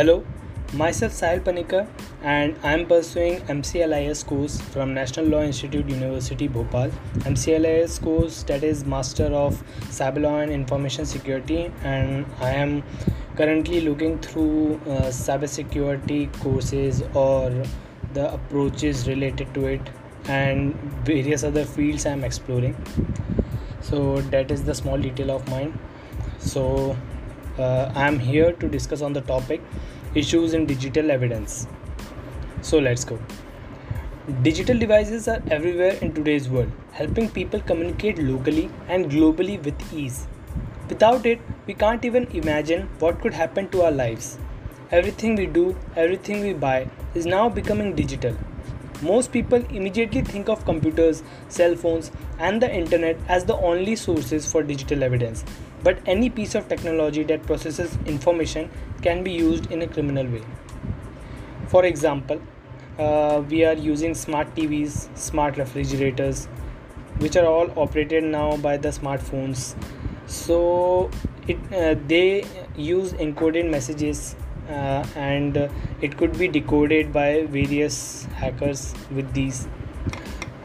Hello, 0.00 0.24
myself 0.80 1.12
Sahil 1.12 1.40
Panikar 1.46 1.86
and 2.22 2.56
I 2.62 2.72
am 2.72 2.86
pursuing 2.86 3.34
MCLIS 3.54 4.24
course 4.24 4.58
from 4.58 4.94
National 4.94 5.26
Law 5.26 5.42
Institute 5.42 5.90
University 5.90 6.48
Bhopal. 6.48 6.88
MCLIS 7.32 8.00
course 8.00 8.42
that 8.44 8.64
is 8.64 8.86
Master 8.86 9.26
of 9.40 9.62
Cyber 9.96 10.22
Law 10.22 10.38
and 10.38 10.50
Information 10.52 11.04
Security 11.04 11.70
and 11.82 12.24
I 12.40 12.52
am 12.52 12.82
currently 13.36 13.82
looking 13.82 14.18
through 14.20 14.80
uh, 14.86 15.10
cybersecurity 15.18 16.32
courses 16.40 17.02
or 17.12 17.52
the 18.14 18.32
approaches 18.32 19.06
related 19.06 19.52
to 19.52 19.66
it 19.66 19.90
and 20.28 20.74
various 21.12 21.44
other 21.44 21.66
fields 21.66 22.06
I 22.06 22.12
am 22.12 22.24
exploring. 22.24 22.74
So 23.82 24.22
that 24.36 24.50
is 24.50 24.64
the 24.64 24.74
small 24.74 24.96
detail 24.96 25.30
of 25.30 25.46
mine. 25.50 25.78
So 26.38 26.96
uh, 27.60 27.92
I 27.94 28.08
am 28.08 28.18
here 28.18 28.52
to 28.52 28.68
discuss 28.68 29.02
on 29.02 29.12
the 29.12 29.20
topic 29.20 29.60
issues 30.14 30.54
in 30.54 30.66
digital 30.66 31.10
evidence. 31.10 31.66
So 32.62 32.78
let's 32.78 33.04
go. 33.04 33.18
Digital 34.42 34.78
devices 34.78 35.28
are 35.28 35.42
everywhere 35.50 35.96
in 36.02 36.12
today's 36.12 36.48
world, 36.48 36.70
helping 36.92 37.28
people 37.28 37.60
communicate 37.60 38.18
locally 38.18 38.70
and 38.88 39.10
globally 39.10 39.62
with 39.64 39.92
ease. 39.92 40.26
Without 40.88 41.26
it, 41.26 41.40
we 41.66 41.74
can't 41.74 42.04
even 42.04 42.26
imagine 42.32 42.88
what 42.98 43.20
could 43.20 43.34
happen 43.34 43.68
to 43.70 43.82
our 43.82 43.90
lives. 43.90 44.38
Everything 44.90 45.36
we 45.36 45.46
do, 45.46 45.76
everything 45.96 46.42
we 46.42 46.52
buy 46.52 46.88
is 47.14 47.26
now 47.26 47.48
becoming 47.48 47.94
digital. 47.94 48.36
Most 49.02 49.32
people 49.32 49.64
immediately 49.70 50.20
think 50.20 50.48
of 50.48 50.64
computers, 50.64 51.22
cell 51.48 51.74
phones, 51.74 52.10
and 52.38 52.60
the 52.60 52.72
internet 52.72 53.16
as 53.28 53.44
the 53.44 53.56
only 53.56 53.96
sources 53.96 54.50
for 54.50 54.62
digital 54.62 55.02
evidence. 55.02 55.44
But 55.82 55.98
any 56.06 56.28
piece 56.28 56.54
of 56.54 56.68
technology 56.68 57.22
that 57.24 57.42
processes 57.44 57.96
information 58.06 58.70
can 59.02 59.22
be 59.22 59.32
used 59.32 59.70
in 59.72 59.82
a 59.82 59.86
criminal 59.86 60.26
way. 60.26 60.42
For 61.68 61.84
example, 61.84 62.40
uh, 62.98 63.42
we 63.48 63.64
are 63.64 63.74
using 63.74 64.14
smart 64.14 64.54
TVs, 64.54 65.16
smart 65.16 65.56
refrigerators, 65.56 66.46
which 67.18 67.36
are 67.36 67.46
all 67.46 67.70
operated 67.78 68.24
now 68.24 68.56
by 68.56 68.76
the 68.76 68.88
smartphones. 68.88 69.74
So 70.26 71.10
it 71.48 71.58
uh, 71.72 71.94
they 72.06 72.44
use 72.76 73.12
encoded 73.14 73.70
messages 73.70 74.36
uh, 74.68 75.04
and 75.16 75.70
it 76.00 76.16
could 76.16 76.38
be 76.38 76.48
decoded 76.48 77.12
by 77.12 77.46
various 77.46 78.24
hackers 78.42 78.94
with 79.10 79.32
these 79.32 79.66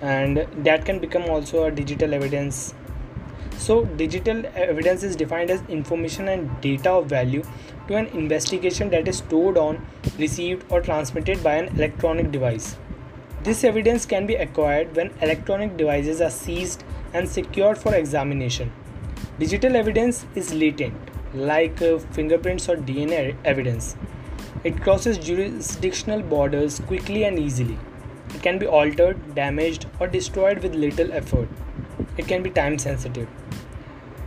and 0.02 0.46
that 0.70 0.86
can 0.86 1.00
become 1.00 1.24
also 1.24 1.64
a 1.66 1.72
digital 1.72 2.14
evidence 2.14 2.74
so 3.58 3.86
digital 4.02 4.44
evidence 4.56 5.04
is 5.04 5.16
defined 5.16 5.50
as 5.50 5.62
information 5.70 6.28
and 6.30 6.50
data 6.62 6.92
of 6.92 7.08
value 7.08 7.44
to 7.88 7.96
an 7.96 8.08
investigation 8.08 8.90
that 8.90 9.08
is 9.08 9.18
stored 9.18 9.58
on 9.58 9.86
received 10.18 10.66
or 10.70 10.82
transmitted 10.82 11.42
by 11.44 11.56
an 11.56 11.68
electronic 11.78 12.32
device 12.32 12.78
this 13.44 13.64
evidence 13.64 14.06
can 14.06 14.26
be 14.26 14.36
acquired 14.36 14.96
when 14.96 15.12
electronic 15.22 15.78
devices 15.78 16.22
are 16.22 16.32
seized 16.32 16.84
and 17.14 17.30
secured 17.30 17.78
for 17.78 17.96
examination 17.96 18.72
digital 19.40 19.76
evidence 19.76 20.26
is 20.36 20.54
latent 20.54 21.16
like 21.36 21.82
uh, 21.82 22.00
fingerprints 22.00 22.70
or 22.70 22.78
DNA 22.78 23.36
evidence. 23.44 23.96
It 24.64 24.82
crosses 24.82 25.18
jurisdictional 25.18 26.22
borders 26.22 26.80
quickly 26.80 27.26
and 27.26 27.38
easily. 27.38 27.78
It 28.34 28.42
can 28.42 28.58
be 28.58 28.66
altered, 28.66 29.36
damaged, 29.36 29.86
or 30.00 30.08
destroyed 30.08 30.64
with 30.64 30.74
little 30.76 31.12
effort. 31.12 31.50
It 32.18 32.28
can 32.28 32.42
be 32.42 32.50
time 32.50 32.80
sensitive. 32.80 33.28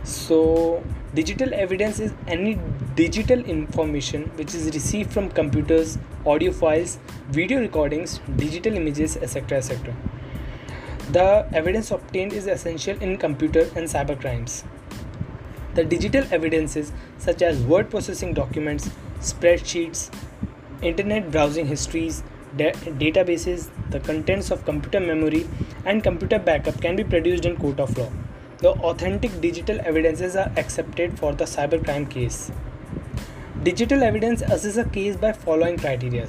So, 0.09 0.83
digital 1.13 1.53
evidence 1.53 1.99
is 1.99 2.13
any 2.27 2.57
digital 2.95 3.41
information 3.45 4.23
which 4.37 4.55
is 4.55 4.65
received 4.73 5.13
from 5.13 5.29
computers, 5.29 5.99
audio 6.25 6.51
files, 6.51 6.97
video 7.29 7.59
recordings, 7.59 8.19
digital 8.35 8.73
images, 8.73 9.17
etc. 9.17 9.59
etc. 9.59 9.95
The 11.11 11.47
evidence 11.53 11.91
obtained 11.91 12.33
is 12.33 12.47
essential 12.47 12.97
in 13.03 13.17
computer 13.17 13.69
and 13.75 13.87
cyber 13.87 14.19
crimes. 14.19 14.63
The 15.75 15.83
digital 15.83 16.25
evidences 16.31 16.91
such 17.19 17.43
as 17.43 17.61
word 17.61 17.91
processing 17.91 18.33
documents, 18.33 18.89
spreadsheets, 19.19 20.11
internet 20.81 21.29
browsing 21.29 21.67
histories, 21.67 22.23
da- 22.57 22.73
databases, 23.03 23.69
the 23.91 23.99
contents 23.99 24.49
of 24.49 24.65
computer 24.65 24.99
memory, 24.99 25.47
and 25.85 26.03
computer 26.03 26.39
backup 26.39 26.81
can 26.81 26.95
be 26.95 27.03
produced 27.03 27.45
in 27.45 27.55
court 27.57 27.79
of 27.79 27.95
law. 27.95 28.09
The 28.61 28.71
authentic 28.71 29.39
digital 29.39 29.79
evidences 29.85 30.35
are 30.35 30.51
accepted 30.57 31.17
for 31.17 31.31
the 31.31 31.45
cybercrime 31.45 32.09
case. 32.09 32.51
Digital 33.63 34.03
evidence 34.03 34.41
assesses 34.41 34.77
a 34.77 34.89
case 34.89 35.15
by 35.15 35.31
following 35.31 35.77
criteria. 35.77 36.27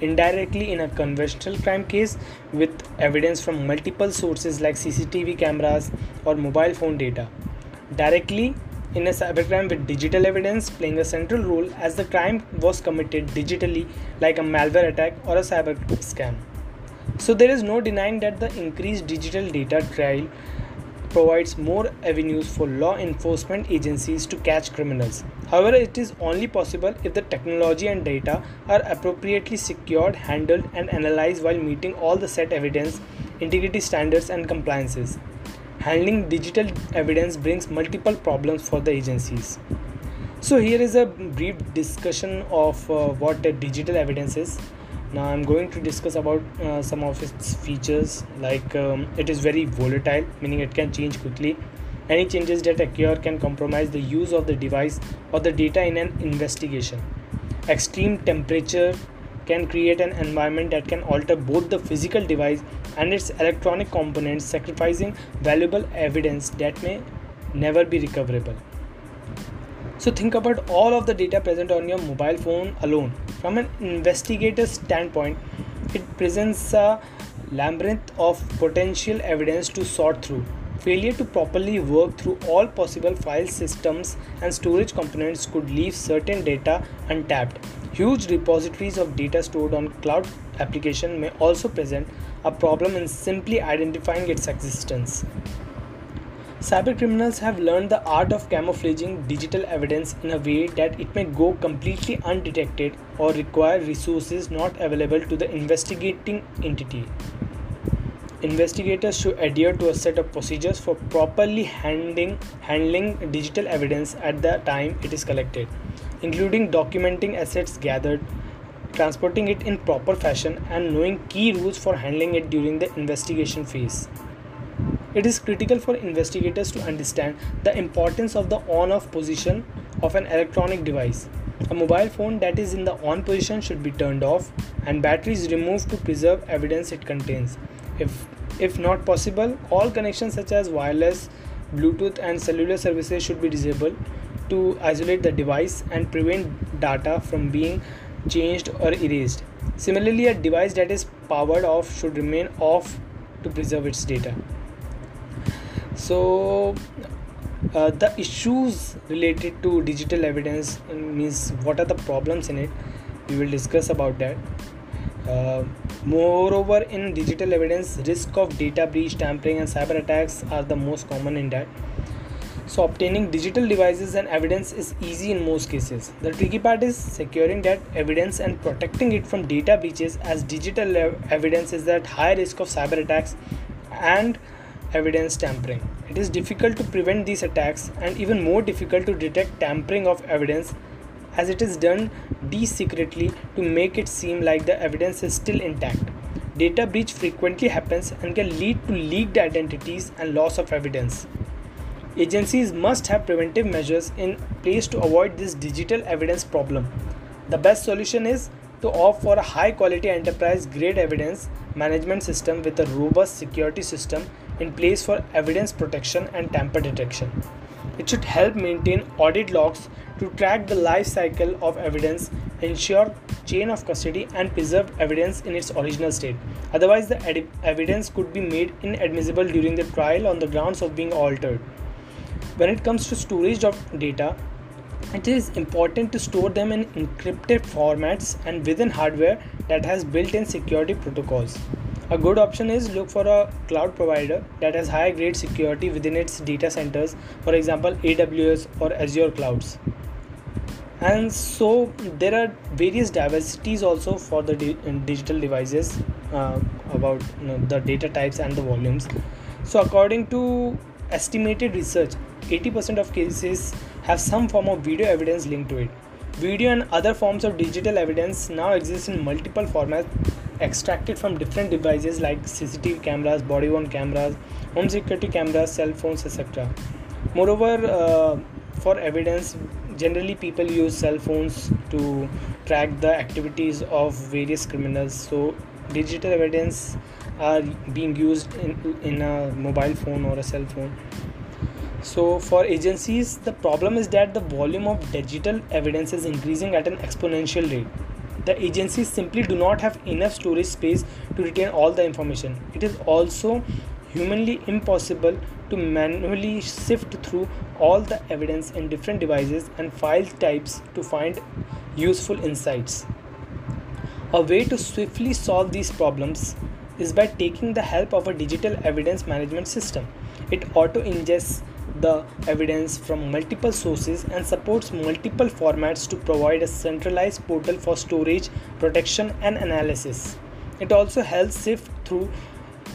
Indirectly, 0.00 0.70
in 0.70 0.78
a 0.78 0.88
conventional 0.88 1.58
crime 1.58 1.84
case, 1.84 2.16
with 2.52 2.70
evidence 3.00 3.40
from 3.40 3.66
multiple 3.66 4.12
sources 4.12 4.60
like 4.60 4.76
CCTV 4.76 5.36
cameras 5.36 5.90
or 6.24 6.36
mobile 6.36 6.74
phone 6.74 6.96
data. 6.96 7.26
Directly, 7.96 8.54
in 8.94 9.08
a 9.08 9.10
cybercrime 9.10 9.68
with 9.68 9.84
digital 9.84 10.26
evidence 10.26 10.70
playing 10.70 11.00
a 11.00 11.04
central 11.04 11.42
role 11.42 11.68
as 11.74 11.96
the 11.96 12.04
crime 12.04 12.46
was 12.60 12.80
committed 12.80 13.26
digitally 13.28 13.88
like 14.20 14.38
a 14.38 14.42
malware 14.42 14.92
attack 14.92 15.14
or 15.26 15.38
a 15.38 15.40
cyber 15.40 15.74
scam. 15.96 16.36
So 17.18 17.34
there 17.34 17.50
is 17.50 17.64
no 17.64 17.80
denying 17.80 18.20
that 18.20 18.38
the 18.38 18.54
increased 18.56 19.08
digital 19.08 19.50
data 19.50 19.84
trail 19.92 20.28
provides 21.14 21.56
more 21.56 21.90
avenues 22.12 22.54
for 22.54 22.66
law 22.66 22.94
enforcement 23.08 23.70
agencies 23.70 24.26
to 24.26 24.36
catch 24.48 24.72
criminals. 24.78 25.24
However, 25.48 25.74
it 25.74 25.96
is 25.96 26.14
only 26.20 26.46
possible 26.46 26.94
if 27.02 27.14
the 27.14 27.22
technology 27.22 27.88
and 27.88 28.04
data 28.04 28.42
are 28.68 28.82
appropriately 28.96 29.56
secured, 29.56 30.16
handled, 30.16 30.68
and 30.74 30.92
analyzed 30.92 31.42
while 31.42 31.66
meeting 31.70 31.94
all 31.94 32.16
the 32.16 32.28
set 32.28 32.52
evidence, 32.52 33.00
integrity 33.40 33.80
standards, 33.80 34.28
and 34.28 34.46
compliances 34.46 35.18
handling 35.84 36.28
digital 36.28 36.68
evidence 36.94 37.36
brings 37.36 37.68
multiple 37.78 38.14
problems 38.26 38.68
for 38.68 38.80
the 38.80 38.90
agencies. 38.90 39.58
So 40.40 40.58
here 40.58 40.80
is 40.80 40.94
a 40.94 41.04
brief 41.06 41.56
discussion 41.74 42.42
of 42.50 42.90
uh, 42.90 43.08
what 43.24 43.42
digital 43.42 43.96
evidence 43.96 44.36
is. 44.38 44.58
Now 45.14 45.26
I'm 45.26 45.44
going 45.44 45.70
to 45.70 45.80
discuss 45.80 46.16
about 46.16 46.42
uh, 46.60 46.82
some 46.82 47.04
of 47.04 47.22
its 47.22 47.54
features 47.54 48.24
like 48.40 48.74
um, 48.74 49.06
it 49.16 49.30
is 49.30 49.38
very 49.38 49.64
volatile 49.64 50.26
meaning 50.40 50.58
it 50.58 50.74
can 50.74 50.92
change 50.92 51.20
quickly. 51.20 51.56
Any 52.08 52.26
changes 52.26 52.62
that 52.62 52.80
occur 52.80 53.14
can 53.14 53.38
compromise 53.38 53.92
the 53.92 54.00
use 54.00 54.32
of 54.32 54.48
the 54.48 54.56
device 54.56 54.98
or 55.30 55.38
the 55.38 55.52
data 55.52 55.84
in 55.84 55.96
an 55.98 56.12
investigation. 56.20 57.00
Extreme 57.68 58.18
temperature 58.24 58.92
can 59.46 59.68
create 59.68 60.00
an 60.00 60.10
environment 60.26 60.72
that 60.72 60.88
can 60.88 61.04
alter 61.04 61.36
both 61.36 61.70
the 61.70 61.78
physical 61.78 62.26
device 62.26 62.60
and 62.96 63.14
its 63.14 63.30
electronic 63.30 63.92
components, 63.92 64.44
sacrificing 64.44 65.16
valuable 65.42 65.88
evidence 65.94 66.50
that 66.50 66.82
may 66.82 67.00
never 67.54 67.84
be 67.84 68.00
recoverable. 68.00 68.56
So, 69.98 70.10
think 70.10 70.34
about 70.34 70.68
all 70.68 70.92
of 70.92 71.06
the 71.06 71.14
data 71.14 71.40
present 71.40 71.70
on 71.70 71.88
your 71.88 71.98
mobile 71.98 72.36
phone 72.36 72.76
alone. 72.82 73.12
From 73.40 73.58
an 73.58 73.68
investigator's 73.80 74.72
standpoint, 74.72 75.38
it 75.94 76.02
presents 76.16 76.72
a 76.74 77.00
labyrinth 77.52 78.12
of 78.18 78.42
potential 78.58 79.20
evidence 79.22 79.68
to 79.70 79.84
sort 79.84 80.24
through. 80.24 80.44
Failure 80.80 81.12
to 81.14 81.24
properly 81.24 81.78
work 81.78 82.18
through 82.18 82.38
all 82.48 82.66
possible 82.66 83.14
file 83.14 83.46
systems 83.46 84.16
and 84.42 84.52
storage 84.52 84.92
components 84.92 85.46
could 85.46 85.70
leave 85.70 85.94
certain 85.94 86.44
data 86.44 86.84
untapped. 87.08 87.64
Huge 87.92 88.28
repositories 88.30 88.98
of 88.98 89.16
data 89.16 89.42
stored 89.42 89.72
on 89.72 89.88
cloud 90.02 90.26
application 90.58 91.20
may 91.20 91.30
also 91.38 91.68
present 91.68 92.08
a 92.44 92.50
problem 92.50 92.96
in 92.96 93.06
simply 93.08 93.62
identifying 93.62 94.28
its 94.28 94.48
existence. 94.48 95.24
Cybercriminals 96.64 97.40
have 97.40 97.58
learned 97.58 97.90
the 97.90 98.02
art 98.04 98.32
of 98.32 98.48
camouflaging 98.48 99.26
digital 99.26 99.66
evidence 99.66 100.16
in 100.22 100.30
a 100.30 100.38
way 100.38 100.66
that 100.68 100.98
it 100.98 101.14
may 101.14 101.24
go 101.24 101.52
completely 101.60 102.18
undetected 102.24 102.96
or 103.18 103.34
require 103.34 103.80
resources 103.80 104.50
not 104.50 104.80
available 104.80 105.20
to 105.20 105.36
the 105.36 105.50
investigating 105.54 106.42
entity. 106.62 107.04
Investigators 108.40 109.20
should 109.20 109.38
adhere 109.38 109.74
to 109.74 109.90
a 109.90 109.94
set 109.94 110.18
of 110.18 110.32
procedures 110.32 110.80
for 110.80 110.94
properly 111.10 111.64
handling, 111.64 112.38
handling 112.62 113.30
digital 113.30 113.68
evidence 113.68 114.16
at 114.22 114.40
the 114.40 114.56
time 114.64 114.98
it 115.02 115.12
is 115.12 115.22
collected, 115.22 115.68
including 116.22 116.70
documenting 116.70 117.36
assets 117.36 117.76
gathered, 117.76 118.24
transporting 118.94 119.48
it 119.48 119.62
in 119.64 119.76
proper 119.76 120.14
fashion, 120.14 120.64
and 120.70 120.94
knowing 120.94 121.18
key 121.28 121.52
rules 121.52 121.76
for 121.76 121.96
handling 121.96 122.34
it 122.34 122.48
during 122.48 122.78
the 122.78 122.90
investigation 122.94 123.66
phase. 123.66 124.08
It 125.14 125.26
is 125.26 125.38
critical 125.38 125.78
for 125.78 125.94
investigators 125.94 126.72
to 126.72 126.82
understand 126.82 127.36
the 127.62 127.76
importance 127.78 128.34
of 128.34 128.50
the 128.50 128.56
on 128.78 128.90
off 128.90 129.10
position 129.12 129.64
of 130.02 130.16
an 130.16 130.26
electronic 130.26 130.82
device. 130.82 131.28
A 131.70 131.74
mobile 131.74 132.08
phone 132.08 132.40
that 132.40 132.58
is 132.58 132.74
in 132.74 132.84
the 132.84 132.94
on 132.94 133.22
position 133.22 133.60
should 133.60 133.82
be 133.82 133.92
turned 133.92 134.24
off 134.24 134.50
and 134.86 135.00
batteries 135.00 135.52
removed 135.52 135.88
to 135.90 135.96
preserve 135.98 136.42
evidence 136.48 136.90
it 136.90 137.06
contains. 137.06 137.56
If 137.98 138.26
if 138.58 138.78
not 138.78 139.04
possible, 139.04 139.56
all 139.70 139.90
connections 139.90 140.34
such 140.34 140.50
as 140.52 140.68
wireless, 140.68 141.28
Bluetooth 141.74 142.18
and 142.20 142.40
cellular 142.40 142.76
services 142.76 143.22
should 143.22 143.40
be 143.40 143.48
disabled 143.48 143.96
to 144.48 144.78
isolate 144.80 145.22
the 145.22 145.32
device 145.32 145.84
and 145.90 146.10
prevent 146.10 146.80
data 146.80 147.20
from 147.20 147.50
being 147.50 147.80
changed, 148.28 148.68
or 148.80 148.92
erased. 148.92 149.44
Similarly, 149.76 150.26
a 150.26 150.34
device 150.34 150.74
that 150.74 150.90
is 150.90 151.06
powered 151.28 151.64
off 151.64 151.96
should 151.98 152.16
remain 152.16 152.48
off 152.58 152.98
to 153.42 153.50
preserve 153.50 153.86
its 153.86 154.04
data. 154.04 154.34
So, 155.94 156.74
uh, 157.74 157.90
the 157.90 158.12
issues 158.18 158.96
related 159.08 159.62
to 159.62 159.82
digital 159.82 160.24
evidence 160.24 160.80
means 160.92 161.50
what 161.62 161.80
are 161.80 161.84
the 161.84 161.94
problems 161.94 162.48
in 162.48 162.58
it? 162.58 162.70
We 163.28 163.36
will 163.38 163.50
discuss 163.50 163.90
about 163.90 164.18
that. 164.18 164.36
Uh, 165.28 165.64
moreover 166.04 166.82
in 166.82 167.14
digital 167.14 167.54
evidence 167.54 167.98
risk 168.06 168.36
of 168.36 168.58
data 168.58 168.86
breach 168.86 169.16
tampering 169.16 169.58
and 169.58 169.66
cyber 169.66 169.96
attacks 169.96 170.44
are 170.50 170.62
the 170.62 170.76
most 170.76 171.08
common 171.08 171.38
in 171.38 171.48
that. 171.48 171.66
So 172.66 172.84
obtaining 172.84 173.30
digital 173.30 173.66
devices 173.66 174.14
and 174.14 174.26
evidence 174.28 174.72
is 174.72 174.94
easy 175.00 175.30
in 175.30 175.44
most 175.44 175.70
cases. 175.70 176.12
The 176.22 176.32
tricky 176.32 176.58
part 176.58 176.82
is 176.82 176.96
securing 176.96 177.62
that 177.62 177.78
evidence 177.94 178.40
and 178.40 178.60
protecting 178.60 179.12
it 179.12 179.26
from 179.26 179.46
data 179.46 179.76
breaches 179.76 180.18
as 180.22 180.42
digital 180.42 180.96
evidence 181.30 181.72
is 181.72 181.86
at 181.88 182.06
high 182.06 182.34
risk 182.34 182.60
of 182.60 182.68
cyber 182.68 182.98
attacks 182.98 183.36
and 183.92 184.38
evidence 184.94 185.36
tampering 185.36 185.86
it 186.08 186.18
is 186.18 186.28
difficult 186.28 186.76
to 186.76 186.84
prevent 186.84 187.26
these 187.26 187.42
attacks 187.42 187.90
and 188.00 188.16
even 188.16 188.42
more 188.42 188.62
difficult 188.62 189.06
to 189.06 189.14
detect 189.14 189.58
tampering 189.60 190.06
of 190.06 190.24
evidence 190.24 190.74
as 191.36 191.48
it 191.48 191.62
is 191.62 191.76
done 191.76 192.10
discreetly 192.48 193.30
to 193.56 193.62
make 193.62 193.98
it 193.98 194.08
seem 194.08 194.40
like 194.40 194.66
the 194.66 194.80
evidence 194.80 195.22
is 195.22 195.34
still 195.34 195.60
intact. 195.60 195.98
Data 196.56 196.86
breach 196.86 197.12
frequently 197.12 197.68
happens 197.68 198.12
and 198.22 198.34
can 198.34 198.58
lead 198.58 198.86
to 198.86 198.92
leaked 198.92 199.38
identities 199.38 200.12
and 200.18 200.34
loss 200.34 200.58
of 200.58 200.72
evidence. 200.72 201.26
Agencies 202.16 202.72
must 202.72 203.08
have 203.08 203.26
preventive 203.26 203.66
measures 203.66 204.12
in 204.16 204.36
place 204.62 204.86
to 204.88 205.00
avoid 205.00 205.36
this 205.36 205.54
digital 205.54 206.00
evidence 206.06 206.44
problem. 206.44 206.86
The 207.48 207.58
best 207.58 207.84
solution 207.84 208.26
is 208.26 208.50
to 208.82 208.92
opt 208.92 209.22
for 209.22 209.34
a 209.34 209.42
high 209.42 209.72
quality 209.72 210.08
enterprise 210.08 210.66
grade 210.66 210.98
evidence 210.98 211.48
management 211.74 212.22
system 212.22 212.62
with 212.62 212.78
a 212.78 212.86
robust 212.86 213.36
security 213.36 213.82
system 213.82 214.24
in 214.60 214.72
place 214.72 215.04
for 215.04 215.24
evidence 215.34 215.72
protection 215.72 216.28
and 216.34 216.52
tamper 216.52 216.80
detection. 216.80 217.30
It 217.98 218.08
should 218.08 218.24
help 218.24 218.56
maintain 218.56 219.04
audit 219.18 219.50
logs 219.50 219.88
to 220.18 220.30
track 220.30 220.66
the 220.66 220.74
life 220.74 221.06
cycle 221.06 221.56
of 221.62 221.76
evidence, 221.76 222.30
ensure 222.60 223.14
chain 223.46 223.70
of 223.70 223.84
custody 223.86 224.26
and 224.34 224.52
preserve 224.52 224.90
evidence 225.00 225.42
in 225.42 225.54
its 225.54 225.70
original 225.72 226.10
state. 226.10 226.36
Otherwise, 226.72 227.08
the 227.08 227.22
ed- 227.22 227.46
evidence 227.62 228.08
could 228.08 228.32
be 228.32 228.40
made 228.40 228.72
inadmissible 228.82 229.44
during 229.44 229.74
the 229.74 229.84
trial 229.84 230.26
on 230.26 230.38
the 230.38 230.46
grounds 230.46 230.82
of 230.82 230.96
being 230.96 231.12
altered. 231.12 231.60
When 232.56 232.70
it 232.70 232.82
comes 232.82 233.08
to 233.08 233.16
storage 233.16 233.64
of 233.64 233.76
data, 233.98 234.34
it 235.12 235.28
is 235.28 235.50
important 235.50 236.10
to 236.12 236.18
store 236.18 236.50
them 236.50 236.72
in 236.72 236.86
encrypted 236.86 237.60
formats 237.62 238.36
and 238.46 238.66
within 238.66 238.90
hardware 238.90 239.40
that 239.68 239.84
has 239.84 240.04
built-in 240.04 240.46
security 240.46 240.94
protocols. 240.94 241.58
A 242.10 242.18
good 242.18 242.36
option 242.36 242.68
is 242.68 242.94
look 242.94 243.08
for 243.08 243.26
a 243.26 243.50
cloud 243.66 243.96
provider 243.96 244.44
that 244.60 244.74
has 244.74 244.88
high 244.88 245.10
grade 245.10 245.34
security 245.34 245.88
within 245.88 246.16
its 246.16 246.40
data 246.40 246.70
centers, 246.70 247.16
for 247.40 247.54
example, 247.54 247.94
AWS 247.94 248.66
or 248.78 248.92
Azure 248.92 249.30
clouds. 249.30 249.78
And 251.00 251.32
so 251.32 251.92
there 252.18 252.34
are 252.34 252.54
various 252.74 253.08
diversities 253.08 253.82
also 253.82 254.16
for 254.16 254.42
the 254.42 254.54
di- 254.54 254.76
digital 255.06 255.40
devices 255.40 255.98
uh, 256.32 256.60
about 256.92 257.22
you 257.40 257.48
know, 257.48 257.58
the 257.68 257.80
data 257.80 258.10
types 258.10 258.38
and 258.38 258.52
the 258.52 258.62
volumes. 258.62 259.08
So 259.64 259.80
according 259.80 260.26
to 260.26 260.78
estimated 261.10 261.74
research, 261.74 262.12
80% 262.42 262.98
of 262.98 263.12
cases 263.14 263.74
have 264.02 264.20
some 264.20 264.46
form 264.46 264.68
of 264.68 264.80
video 264.80 265.08
evidence 265.08 265.46
linked 265.46 265.70
to 265.70 265.78
it. 265.78 265.90
Video 266.34 266.70
and 266.70 266.82
other 266.92 267.14
forms 267.14 267.44
of 267.44 267.56
digital 267.56 267.96
evidence 267.96 268.50
now 268.50 268.72
exist 268.72 269.08
in 269.08 269.24
multiple 269.24 269.64
formats 269.64 270.06
extracted 270.64 271.18
from 271.18 271.38
different 271.38 271.70
devices 271.70 272.20
like 272.20 272.42
CCTV 272.42 273.02
cameras, 273.02 273.42
body 273.42 273.68
worn 273.68 273.88
cameras, 273.88 274.36
home 274.74 274.88
security 274.88 275.28
cameras, 275.28 275.72
cell 275.72 275.92
phones, 275.92 276.24
etc. 276.26 276.68
Moreover, 277.34 277.74
uh, 277.86 278.38
for 278.80 278.98
evidence, 278.98 279.56
generally 279.96 280.34
people 280.34 280.70
use 280.70 280.96
cell 280.96 281.18
phones 281.18 281.70
to 281.90 282.28
track 282.66 283.00
the 283.00 283.14
activities 283.14 283.82
of 283.82 284.14
various 284.14 284.66
criminals. 284.66 285.14
So, 285.14 285.54
digital 285.92 286.32
evidence 286.32 286.96
are 287.38 287.62
being 287.92 288.16
used 288.16 288.54
in, 288.56 288.96
in 289.02 289.22
a 289.22 289.52
mobile 289.52 289.94
phone 289.94 290.24
or 290.24 290.38
a 290.38 290.42
cell 290.42 290.64
phone. 290.66 290.96
So, 292.02 292.38
for 292.38 292.64
agencies, 292.64 293.38
the 293.38 293.52
problem 293.52 293.96
is 293.96 294.08
that 294.08 294.34
the 294.34 294.40
volume 294.40 294.86
of 294.86 295.10
digital 295.12 295.60
evidence 295.70 296.12
is 296.12 296.24
increasing 296.24 296.74
at 296.74 296.86
an 296.86 296.98
exponential 296.98 297.70
rate 297.70 297.86
the 298.44 298.62
agencies 298.62 299.08
simply 299.08 299.42
do 299.42 299.56
not 299.56 299.80
have 299.80 299.98
enough 300.06 300.34
storage 300.34 300.66
space 300.66 301.04
to 301.36 301.42
retain 301.42 301.68
all 301.68 301.92
the 301.92 302.04
information. 302.04 302.60
It 302.74 302.82
is 302.82 302.98
also 303.06 303.62
humanly 304.08 304.60
impossible 304.66 305.38
to 305.70 305.76
manually 305.76 306.60
sift 306.60 307.14
through 307.26 307.48
all 307.78 308.00
the 308.00 308.20
evidence 308.30 308.70
in 308.70 308.88
different 308.88 309.20
devices 309.20 309.70
and 309.78 309.92
file 309.92 310.24
types 310.24 310.82
to 310.94 311.02
find 311.02 311.40
useful 311.96 312.42
insights. 312.44 313.06
A 314.32 314.40
way 314.40 314.64
to 314.64 314.76
swiftly 314.76 315.32
solve 315.32 315.72
these 315.72 315.90
problems 315.90 316.54
is 316.98 317.12
by 317.12 317.26
taking 317.26 317.72
the 317.72 317.82
help 317.82 318.12
of 318.12 318.28
a 318.28 318.34
digital 318.34 318.76
evidence 318.84 319.26
management 319.26 319.68
system. 319.68 320.06
It 320.50 320.64
auto 320.76 321.02
ingests 321.02 321.62
the 322.00 322.24
evidence 322.48 322.98
from 322.98 323.30
multiple 323.30 323.72
sources 323.72 324.24
and 324.24 324.44
supports 324.44 324.92
multiple 324.92 325.46
formats 325.46 326.08
to 326.08 326.16
provide 326.16 326.62
a 326.62 326.66
centralized 326.66 327.46
portal 327.46 327.76
for 327.76 327.96
storage, 327.96 328.48
protection, 328.78 329.34
and 329.40 329.56
analysis. 329.56 330.36
It 330.80 330.92
also 330.92 331.22
helps 331.22 331.56
sift 331.56 331.90
through 332.04 332.30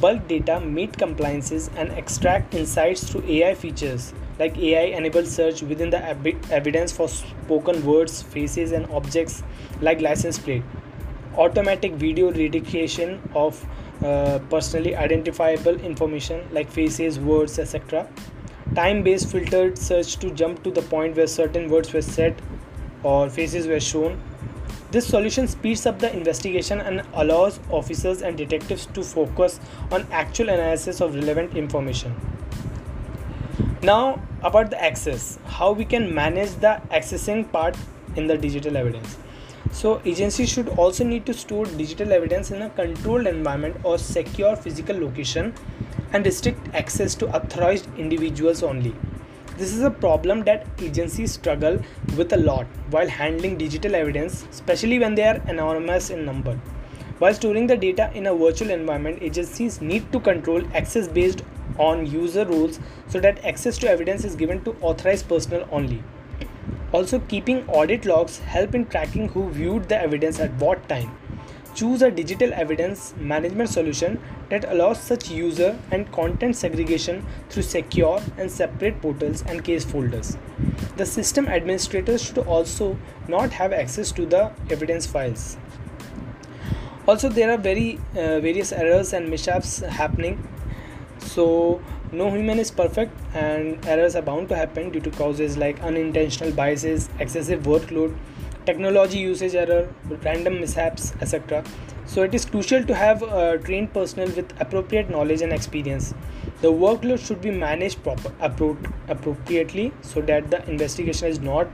bulk 0.01 0.27
data, 0.27 0.59
meet 0.59 0.97
compliances, 0.97 1.69
and 1.75 1.91
extract 1.93 2.53
insights 2.53 3.09
through 3.09 3.23
AI 3.25 3.55
features. 3.55 4.13
Like 4.37 4.57
AI 4.57 4.97
enabled 4.97 5.27
search 5.27 5.61
within 5.61 5.89
the 5.89 6.05
evidence 6.51 6.91
for 6.91 7.09
spoken 7.09 7.85
words, 7.85 8.21
faces, 8.21 8.71
and 8.71 8.85
objects 8.91 9.43
like 9.81 10.01
license 10.01 10.39
plate, 10.39 10.63
automatic 11.35 11.93
video 11.93 12.31
recognition 12.31 13.21
of 13.33 13.65
uh, 14.03 14.39
personally 14.49 14.95
identifiable 14.95 15.77
information 15.81 16.47
like 16.51 16.69
faces, 16.69 17.19
words, 17.19 17.59
etc 17.59 18.07
time 18.75 19.03
based 19.03 19.31
filtered 19.31 19.77
search 19.77 20.17
to 20.17 20.31
jump 20.31 20.63
to 20.63 20.71
the 20.71 20.81
point 20.81 21.15
where 21.15 21.27
certain 21.27 21.69
words 21.69 21.91
were 21.93 22.01
said 22.01 22.41
or 23.03 23.29
faces 23.29 23.67
were 23.67 23.79
shown. 23.79 24.21
This 24.91 25.07
solution 25.07 25.47
speeds 25.47 25.85
up 25.85 25.99
the 25.99 26.11
investigation 26.15 26.81
and 26.81 27.03
allows 27.13 27.59
officers 27.69 28.21
and 28.21 28.37
detectives 28.37 28.87
to 28.87 29.03
focus 29.03 29.59
on 29.91 30.07
actual 30.11 30.49
analysis 30.49 30.99
of 30.99 31.15
relevant 31.15 31.55
information. 31.55 32.15
Now, 33.81 34.21
about 34.41 34.71
the 34.71 34.83
access, 34.83 35.39
how 35.45 35.71
we 35.71 35.85
can 35.85 36.13
manage 36.13 36.51
the 36.55 36.81
accessing 36.91 37.51
part 37.51 37.77
in 38.15 38.27
the 38.27 38.37
digital 38.37 38.75
evidence. 38.75 39.17
So, 39.71 40.01
agencies 40.05 40.49
should 40.49 40.69
also 40.69 41.03
need 41.03 41.25
to 41.27 41.33
store 41.33 41.65
digital 41.65 42.11
evidence 42.11 42.51
in 42.51 42.61
a 42.61 42.69
controlled 42.71 43.27
environment 43.27 43.77
or 43.83 43.97
secure 43.97 44.55
physical 44.55 44.99
location 44.99 45.53
and 46.13 46.25
restrict 46.25 46.67
access 46.73 47.15
to 47.15 47.27
authorized 47.35 47.87
individuals 47.97 48.63
only. 48.63 48.95
This 49.57 49.73
is 49.73 49.83
a 49.83 49.91
problem 49.91 50.43
that 50.45 50.65
agencies 50.81 51.33
struggle 51.33 51.79
with 52.15 52.31
a 52.33 52.37
lot 52.37 52.65
while 52.91 53.09
handling 53.09 53.57
digital 53.57 53.93
evidence, 53.93 54.45
especially 54.49 54.99
when 54.99 55.15
they 55.15 55.23
are 55.23 55.41
anonymous 55.47 56.09
in 56.09 56.25
number. 56.25 56.55
While 57.19 57.33
storing 57.33 57.67
the 57.67 57.75
data 57.75 58.09
in 58.15 58.27
a 58.27 58.33
virtual 58.33 58.69
environment, 58.69 59.21
agencies 59.21 59.81
need 59.81 60.09
to 60.13 60.19
control 60.21 60.63
access 60.73 61.07
based 61.07 61.43
on 61.77 62.05
user 62.05 62.45
rules 62.45 62.79
so 63.09 63.19
that 63.19 63.43
access 63.43 63.77
to 63.79 63.89
evidence 63.89 64.23
is 64.23 64.35
given 64.35 64.63
to 64.63 64.75
authorized 64.81 65.27
personnel 65.27 65.67
only. 65.71 66.01
Also, 66.93 67.19
keeping 67.19 67.67
audit 67.67 68.05
logs 68.05 68.39
help 68.39 68.73
in 68.73 68.85
tracking 68.85 69.27
who 69.27 69.49
viewed 69.49 69.89
the 69.89 70.01
evidence 70.01 70.39
at 70.39 70.53
what 70.53 70.87
time 70.87 71.11
Choose 71.79 72.01
a 72.01 72.11
digital 72.11 72.51
evidence 72.51 73.13
management 73.17 73.69
solution 73.69 74.19
that 74.49 74.65
allows 74.69 74.99
such 74.99 75.29
user 75.29 75.79
and 75.91 76.11
content 76.11 76.57
segregation 76.57 77.25
through 77.49 77.63
secure 77.63 78.21
and 78.37 78.51
separate 78.51 79.01
portals 79.01 79.43
and 79.43 79.63
case 79.63 79.85
folders. 79.85 80.37
The 80.97 81.05
system 81.05 81.47
administrators 81.47 82.21
should 82.21 82.39
also 82.39 82.97
not 83.29 83.53
have 83.53 83.71
access 83.71 84.11
to 84.11 84.25
the 84.25 84.51
evidence 84.69 85.05
files. 85.05 85.55
Also, 87.07 87.29
there 87.29 87.49
are 87.49 87.57
very 87.57 87.97
uh, 88.11 88.41
various 88.41 88.73
errors 88.73 89.13
and 89.13 89.29
mishaps 89.29 89.79
happening. 89.79 90.45
So, 91.19 91.81
no 92.11 92.29
human 92.29 92.59
is 92.59 92.71
perfect, 92.71 93.17
and 93.33 93.85
errors 93.85 94.17
are 94.17 94.21
bound 94.21 94.49
to 94.49 94.57
happen 94.57 94.89
due 94.89 94.99
to 94.99 95.11
causes 95.11 95.55
like 95.55 95.81
unintentional 95.81 96.51
biases, 96.51 97.09
excessive 97.19 97.63
workload, 97.63 98.17
technology 98.65 99.19
usage 99.19 99.55
error, 99.55 99.93
random 100.23 100.59
mishaps, 100.59 101.13
etc. 101.21 101.63
So 102.05 102.23
it 102.23 102.33
is 102.33 102.45
crucial 102.45 102.83
to 102.85 102.95
have 102.95 103.21
uh, 103.21 103.57
trained 103.57 103.93
personnel 103.93 104.29
with 104.35 104.53
appropriate 104.59 105.09
knowledge 105.09 105.41
and 105.41 105.53
experience. 105.53 106.13
The 106.61 106.71
workload 106.71 107.25
should 107.25 107.39
be 107.41 107.51
managed 107.51 108.03
proper, 108.03 108.29
appro- 108.41 108.93
appropriately 109.07 109.93
so 110.01 110.21
that 110.21 110.49
the 110.49 110.67
investigation 110.69 111.27
is 111.27 111.39
not 111.39 111.67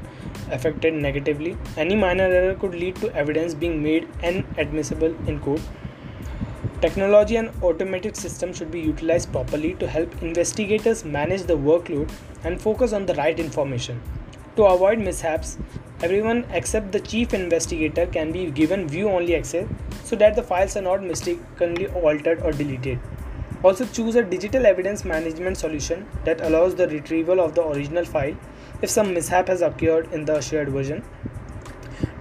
affected 0.51 0.93
negatively. 0.93 1.57
Any 1.77 1.95
minor 1.95 2.25
error 2.25 2.55
could 2.55 2.75
lead 2.75 2.97
to 2.97 3.13
evidence 3.15 3.53
being 3.53 3.81
made 3.81 4.07
inadmissible 4.21 5.15
in 5.27 5.39
court. 5.39 5.61
Technology 6.81 7.37
and 7.37 7.49
automated 7.63 8.15
systems 8.15 8.57
should 8.57 8.69
be 8.69 8.81
utilized 8.81 9.31
properly 9.31 9.73
to 9.75 9.87
help 9.87 10.21
investigators 10.21 11.05
manage 11.05 11.43
the 11.43 11.57
workload 11.57 12.11
and 12.43 12.61
focus 12.61 12.93
on 12.93 13.05
the 13.05 13.15
right 13.15 13.39
information. 13.39 14.01
To 14.57 14.65
avoid 14.65 14.99
mishaps, 14.99 15.57
everyone 16.01 16.45
except 16.51 16.91
the 16.91 16.99
chief 16.99 17.33
investigator 17.33 18.05
can 18.05 18.31
be 18.31 18.49
given 18.51 18.87
view 18.87 19.09
only 19.09 19.35
access 19.35 19.67
so 20.03 20.15
that 20.15 20.35
the 20.35 20.43
files 20.43 20.75
are 20.75 20.81
not 20.81 21.03
mistakenly 21.03 21.87
altered 21.87 22.41
or 22.41 22.51
deleted. 22.51 22.99
Also, 23.63 23.85
choose 23.85 24.15
a 24.15 24.23
digital 24.23 24.65
evidence 24.65 25.05
management 25.05 25.57
solution 25.57 26.05
that 26.23 26.41
allows 26.41 26.75
the 26.75 26.87
retrieval 26.87 27.39
of 27.39 27.55
the 27.55 27.65
original 27.65 28.05
file 28.05 28.35
if 28.81 28.89
some 28.89 29.13
mishap 29.13 29.47
has 29.47 29.61
occurred 29.61 30.11
in 30.13 30.25
the 30.25 30.39
shared 30.41 30.69
version. 30.69 31.03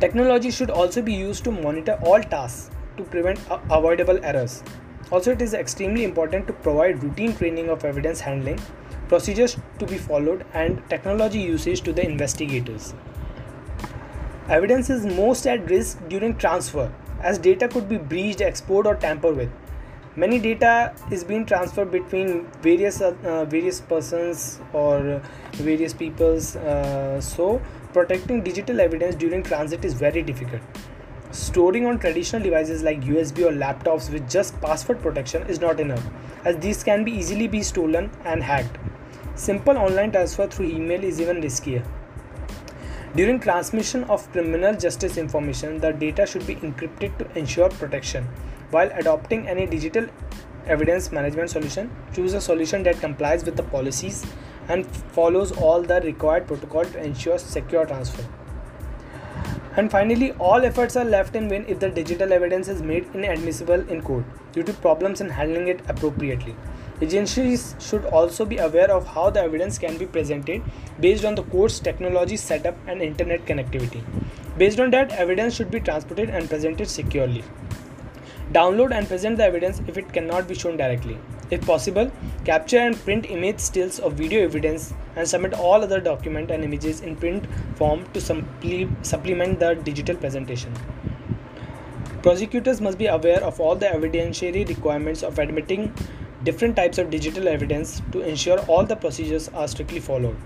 Technology 0.01 0.51
should 0.51 0.71
also 0.71 1.03
be 1.03 1.13
used 1.13 1.45
to 1.45 1.51
monitor 1.51 1.99
all 2.03 2.23
tasks 2.23 2.71
to 2.97 3.03
prevent 3.03 3.39
avoidable 3.71 4.19
errors. 4.25 4.63
Also, 5.11 5.33
it 5.33 5.43
is 5.43 5.53
extremely 5.53 6.05
important 6.05 6.47
to 6.47 6.53
provide 6.53 7.03
routine 7.03 7.37
training 7.37 7.69
of 7.69 7.85
evidence 7.85 8.21
handling 8.21 8.59
procedures 9.09 9.57
to 9.79 9.87
be 9.87 9.99
followed, 9.99 10.45
and 10.55 10.83
technology 10.89 11.39
usage 11.39 11.83
to 11.83 11.93
the 11.93 12.05
investigators. 12.05 12.95
Evidence 14.49 14.91
is 14.91 15.07
most 15.07 15.47
at 15.47 15.71
risk 15.71 15.99
during 16.09 16.37
transfer 16.37 16.93
as 17.23 17.39
data 17.39 17.67
could 17.67 17.89
be 17.89 17.97
breached, 17.97 18.43
exported, 18.43 18.91
or 18.91 18.95
tampered 18.95 19.37
with. 19.37 19.51
Many 20.17 20.39
data 20.39 20.95
is 21.11 21.25
being 21.25 21.47
transferred 21.47 21.91
between 21.91 22.47
various 22.61 23.01
uh, 23.01 23.47
various 23.49 23.81
persons 23.81 24.61
or 24.75 25.23
various 25.55 25.95
peoples. 25.95 26.57
Uh, 26.57 27.23
so 27.23 27.63
protecting 27.95 28.43
digital 28.43 28.83
evidence 28.83 29.15
during 29.15 29.43
transit 29.43 29.83
is 29.83 29.95
very 29.95 30.23
difficult. 30.23 30.61
Storing 31.31 31.87
on 31.87 31.99
traditional 31.99 32.43
devices 32.43 32.83
like 32.83 33.01
USB 33.01 33.47
or 33.47 33.53
laptops 33.53 34.13
with 34.13 34.31
just 34.31 34.61
password 34.61 35.01
protection 35.01 35.43
is 35.49 35.59
not 35.59 35.81
enough, 35.81 36.07
as 36.45 36.59
these 36.59 36.85
can 36.85 37.03
be 37.03 37.13
easily 37.13 37.49
be 37.49 37.63
stolen 37.63 38.11
and 38.27 38.43
hacked. 38.43 38.77
Simple 39.37 39.79
online 39.79 40.13
transfer 40.13 40.47
through 40.47 40.67
email 40.67 41.03
is 41.03 41.19
even 41.19 41.41
riskier. 41.41 41.83
During 43.17 43.39
transmission 43.39 44.03
of 44.05 44.29
criminal 44.33 44.75
justice 44.75 45.17
information, 45.19 45.79
the 45.79 45.93
data 45.93 46.27
should 46.27 46.45
be 46.49 46.57
encrypted 46.57 47.17
to 47.19 47.39
ensure 47.39 47.69
protection. 47.69 48.25
While 48.73 48.91
adopting 48.93 49.47
any 49.47 49.67
digital 49.67 50.09
evidence 50.67 51.13
management 51.13 51.51
solution, 51.51 51.93
choose 52.13 52.35
a 52.35 52.41
solution 52.41 52.83
that 52.83 52.99
complies 52.99 53.45
with 53.45 53.57
the 53.57 53.63
policies 53.63 54.27
and 54.67 54.85
follows 55.13 55.53
all 55.53 55.81
the 55.81 56.01
required 56.01 56.49
protocol 56.49 56.85
to 56.85 57.05
ensure 57.05 57.39
secure 57.39 57.87
transfer. 57.87 58.27
And 59.77 59.93
finally, 59.93 60.33
all 60.33 60.65
efforts 60.65 60.97
are 60.97 61.05
left 61.05 61.37
in 61.37 61.49
vain 61.49 61.67
if 61.69 61.79
the 61.79 61.91
digital 61.91 62.33
evidence 62.33 62.67
is 62.67 62.83
made 62.83 63.07
inadmissible 63.15 63.89
in 63.89 64.03
court 64.03 64.25
due 64.51 64.65
to 64.65 64.73
problems 64.73 65.21
in 65.21 65.31
handling 65.31 65.69
it 65.69 65.81
appropriately. 65.87 66.57
Agencies 67.01 67.75
should 67.81 68.05
also 68.07 68.45
be 68.45 68.59
aware 68.59 68.91
of 68.91 69.07
how 69.07 69.29
the 69.29 69.41
evidence 69.41 69.79
can 69.79 69.99
be 69.99 70.07
presented 70.07 70.63
based 71.01 71.25
on 71.25 71.35
the 71.35 71.43
court's 71.43 71.81
technology 71.81 72.37
setup 72.37 72.77
and 72.87 73.03
internet 73.03 73.45
connectivity. 73.47 74.03
Based 74.57 74.79
on 74.79 74.91
that, 74.93 75.11
evidence 75.11 75.55
should 75.55 75.73
be 75.73 75.81
transported 75.81 76.31
and 76.31 76.49
presented 76.49 76.89
securely. 76.89 77.43
Download 78.53 78.93
and 78.93 79.09
present 79.09 79.39
the 79.39 79.45
evidence 79.45 79.81
if 79.89 79.99
it 79.99 80.13
cannot 80.13 80.47
be 80.47 80.55
shown 80.55 80.77
directly. 80.77 81.19
If 81.51 81.67
possible, 81.67 82.13
capture 82.45 82.79
and 82.79 82.97
print 82.97 83.29
image 83.29 83.59
stills 83.59 83.99
of 83.99 84.15
video 84.15 84.45
evidence 84.45 84.95
and 85.17 85.27
submit 85.27 85.55
all 85.55 85.83
other 85.83 86.01
document 86.01 86.51
and 86.51 86.63
images 86.63 87.01
in 87.01 87.17
print 87.17 87.47
form 87.75 88.07
to 88.13 88.21
supplement 88.21 89.59
the 89.59 89.75
digital 89.75 90.17
presentation. 90.17 90.73
Prosecutors 92.23 92.81
must 92.81 92.97
be 92.97 93.07
aware 93.07 93.43
of 93.43 93.61
all 93.61 93.75
the 93.77 93.87
evidentiary 93.87 94.67
requirements 94.69 95.23
of 95.23 95.39
admitting 95.39 95.93
different 96.45 96.77
types 96.77 96.99
of 96.99 97.11
digital 97.11 97.49
evidence 97.49 98.03
to 98.13 98.21
ensure 98.21 98.59
all 98.67 98.85
the 98.85 98.97
procedures 98.97 99.49
are 99.49 99.67
strictly 99.67 100.01
followed. 100.01 100.37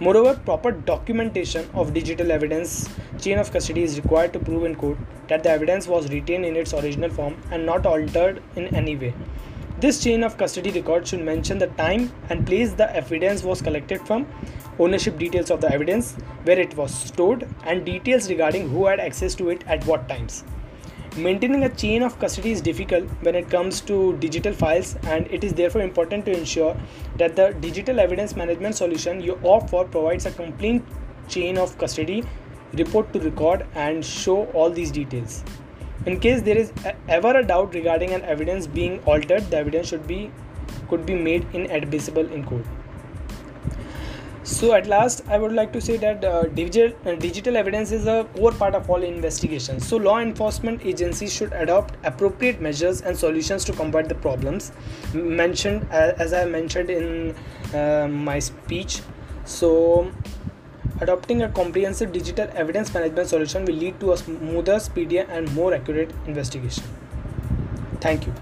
Moreover, 0.00 0.34
proper 0.44 0.70
documentation 0.72 1.68
of 1.74 1.92
digital 1.92 2.32
evidence 2.32 2.88
chain 3.18 3.38
of 3.38 3.52
custody 3.52 3.82
is 3.82 3.96
required 3.96 4.32
to 4.32 4.38
prove 4.38 4.64
in 4.64 4.76
court 4.76 4.98
that 5.28 5.42
the 5.42 5.50
evidence 5.50 5.86
was 5.86 6.08
retained 6.10 6.44
in 6.44 6.56
its 6.56 6.72
original 6.72 7.10
form 7.10 7.36
and 7.50 7.66
not 7.66 7.84
altered 7.86 8.42
in 8.56 8.74
any 8.74 8.96
way. 8.96 9.12
This 9.80 10.02
chain 10.02 10.22
of 10.24 10.36
custody 10.36 10.70
record 10.70 11.08
should 11.08 11.22
mention 11.22 11.58
the 11.58 11.68
time 11.68 12.12
and 12.28 12.46
place 12.46 12.72
the 12.72 12.94
evidence 12.94 13.42
was 13.42 13.62
collected 13.62 14.06
from, 14.06 14.26
ownership 14.78 15.18
details 15.18 15.50
of 15.50 15.60
the 15.60 15.72
evidence, 15.72 16.12
where 16.44 16.58
it 16.58 16.76
was 16.76 16.94
stored, 16.94 17.48
and 17.64 17.84
details 17.84 18.28
regarding 18.28 18.68
who 18.68 18.86
had 18.86 19.00
access 19.00 19.34
to 19.36 19.48
it 19.48 19.64
at 19.66 19.84
what 19.86 20.08
times. 20.08 20.44
Maintaining 21.16 21.64
a 21.64 21.68
chain 21.68 22.04
of 22.04 22.16
custody 22.20 22.52
is 22.52 22.60
difficult 22.60 23.04
when 23.22 23.34
it 23.34 23.50
comes 23.50 23.80
to 23.80 24.16
digital 24.18 24.52
files, 24.52 24.94
and 25.02 25.26
it 25.26 25.42
is 25.42 25.52
therefore 25.52 25.82
important 25.82 26.24
to 26.26 26.36
ensure 26.36 26.76
that 27.16 27.34
the 27.34 27.52
digital 27.60 27.98
evidence 27.98 28.36
management 28.36 28.76
solution 28.76 29.20
you 29.20 29.36
opt 29.44 29.70
for 29.70 29.84
provides 29.84 30.26
a 30.26 30.30
complete 30.30 30.84
chain 31.28 31.58
of 31.58 31.76
custody, 31.78 32.22
report 32.74 33.12
to 33.12 33.18
record, 33.18 33.66
and 33.74 34.04
show 34.04 34.44
all 34.52 34.70
these 34.70 34.92
details. 34.92 35.42
In 36.06 36.20
case 36.20 36.42
there 36.42 36.56
is 36.56 36.72
ever 37.08 37.36
a 37.36 37.44
doubt 37.44 37.74
regarding 37.74 38.12
an 38.12 38.22
evidence 38.22 38.68
being 38.68 39.00
altered, 39.00 39.50
the 39.50 39.56
evidence 39.56 39.88
should 39.88 40.06
be 40.06 40.30
could 40.88 41.04
be 41.04 41.14
made 41.14 41.44
inadmissible 41.52 42.32
in 42.32 42.44
court. 42.44 42.64
So 44.50 44.72
at 44.74 44.88
last, 44.88 45.22
I 45.28 45.38
would 45.38 45.52
like 45.52 45.72
to 45.74 45.80
say 45.80 45.96
that 45.98 46.24
uh, 46.24 46.42
digital, 46.42 46.92
uh, 47.06 47.14
digital 47.14 47.56
evidence 47.56 47.92
is 47.92 48.06
a 48.06 48.26
core 48.36 48.50
part 48.50 48.74
of 48.74 48.90
all 48.90 49.00
investigations. 49.00 49.86
So 49.86 49.96
law 49.96 50.18
enforcement 50.18 50.84
agencies 50.84 51.32
should 51.32 51.52
adopt 51.52 51.94
appropriate 52.04 52.60
measures 52.60 53.00
and 53.00 53.16
solutions 53.16 53.64
to 53.66 53.72
combat 53.72 54.08
the 54.08 54.16
problems 54.16 54.72
mentioned 55.14 55.86
uh, 55.92 56.14
as 56.18 56.32
I 56.32 56.46
mentioned 56.46 56.90
in 56.90 57.36
uh, 57.72 58.08
my 58.08 58.40
speech. 58.40 59.02
So 59.44 60.10
adopting 61.00 61.42
a 61.42 61.48
comprehensive 61.48 62.10
digital 62.12 62.48
evidence 62.52 62.92
management 62.92 63.28
solution 63.28 63.64
will 63.64 63.74
lead 63.74 64.00
to 64.00 64.12
a 64.12 64.16
smoother, 64.16 64.80
speedier, 64.80 65.26
and 65.30 65.54
more 65.54 65.72
accurate 65.72 66.10
investigation. 66.26 66.82
Thank 68.00 68.26
you. 68.26 68.34